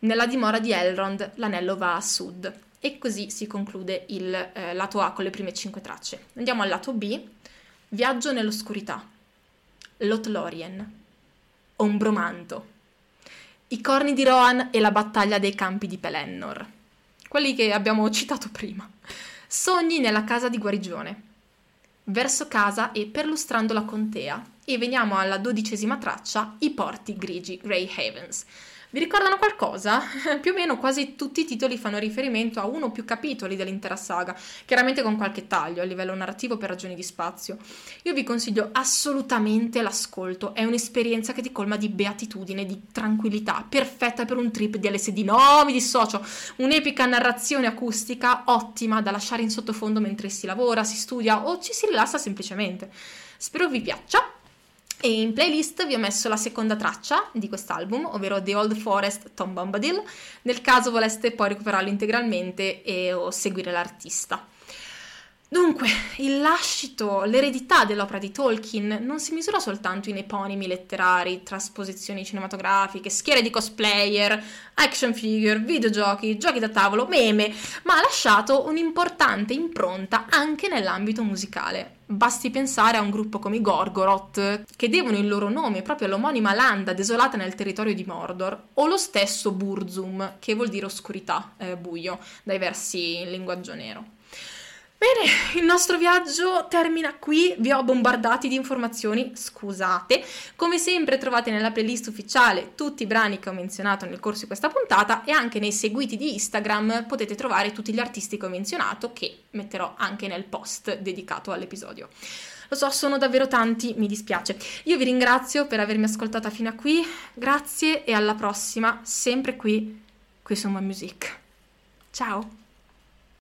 [0.00, 2.60] Nella dimora di Elrond l'anello va a sud.
[2.78, 6.26] E così si conclude il eh, lato A con le prime cinque tracce.
[6.36, 7.18] Andiamo al lato B.
[7.88, 9.02] Viaggio nell'oscurità.
[9.96, 11.00] Lothlorien.
[11.76, 12.66] Ombromanto.
[13.68, 16.66] I corni di Rohan e la battaglia dei campi di Pelennor.
[17.26, 18.86] Quelli che abbiamo citato prima.
[19.50, 21.22] Sogni nella casa di guarigione.
[22.04, 24.44] Verso casa e perlustrando la contea.
[24.62, 28.44] E veniamo alla dodicesima traccia, i porti grigi, Grey Havens.
[28.90, 30.00] Vi ricordano qualcosa?
[30.40, 33.96] più o meno quasi tutti i titoli fanno riferimento a uno o più capitoli dell'intera
[33.96, 34.34] saga,
[34.64, 37.58] chiaramente con qualche taglio a livello narrativo per ragioni di spazio.
[38.04, 44.24] Io vi consiglio assolutamente l'ascolto, è un'esperienza che ti colma di beatitudine, di tranquillità, perfetta
[44.24, 45.18] per un trip di LSD.
[45.18, 46.24] No, mi dissocio!
[46.56, 51.74] Un'epica narrazione acustica ottima da lasciare in sottofondo mentre si lavora, si studia o ci
[51.74, 52.90] si rilassa semplicemente.
[53.36, 54.37] Spero vi piaccia.
[55.00, 59.30] E in playlist vi ho messo la seconda traccia di quest'album, ovvero The Old Forest
[59.34, 60.02] Tom Bombadil,
[60.42, 64.44] nel caso voleste poi recuperarlo integralmente e o seguire l'artista.
[65.50, 72.24] Dunque, il lascito, l'eredità dell'opera di Tolkien non si misura soltanto in eponimi letterari, trasposizioni
[72.24, 74.44] cinematografiche, schiere di cosplayer,
[74.74, 81.97] action figure, videogiochi, giochi da tavolo, meme, ma ha lasciato un'importante impronta anche nell'ambito musicale.
[82.10, 86.54] Basti pensare a un gruppo come i Gorgoroth, che devono il loro nome proprio all'omonima
[86.54, 91.76] landa desolata nel territorio di Mordor, o lo stesso Burzum, che vuol dire oscurità, eh,
[91.76, 94.16] buio, dai versi in linguaggio nero.
[94.98, 100.24] Bene, il nostro viaggio termina qui, vi ho bombardati di informazioni, scusate.
[100.56, 104.46] Come sempre trovate nella playlist ufficiale tutti i brani che ho menzionato nel corso di
[104.48, 108.48] questa puntata e anche nei seguiti di Instagram potete trovare tutti gli artisti che ho
[108.48, 112.08] menzionato che metterò anche nel post dedicato all'episodio.
[112.68, 114.58] Lo so, sono davvero tanti, mi dispiace.
[114.84, 120.02] Io vi ringrazio per avermi ascoltata fino a qui, grazie e alla prossima, sempre qui,
[120.42, 121.38] qui su My Music.
[122.10, 122.57] Ciao!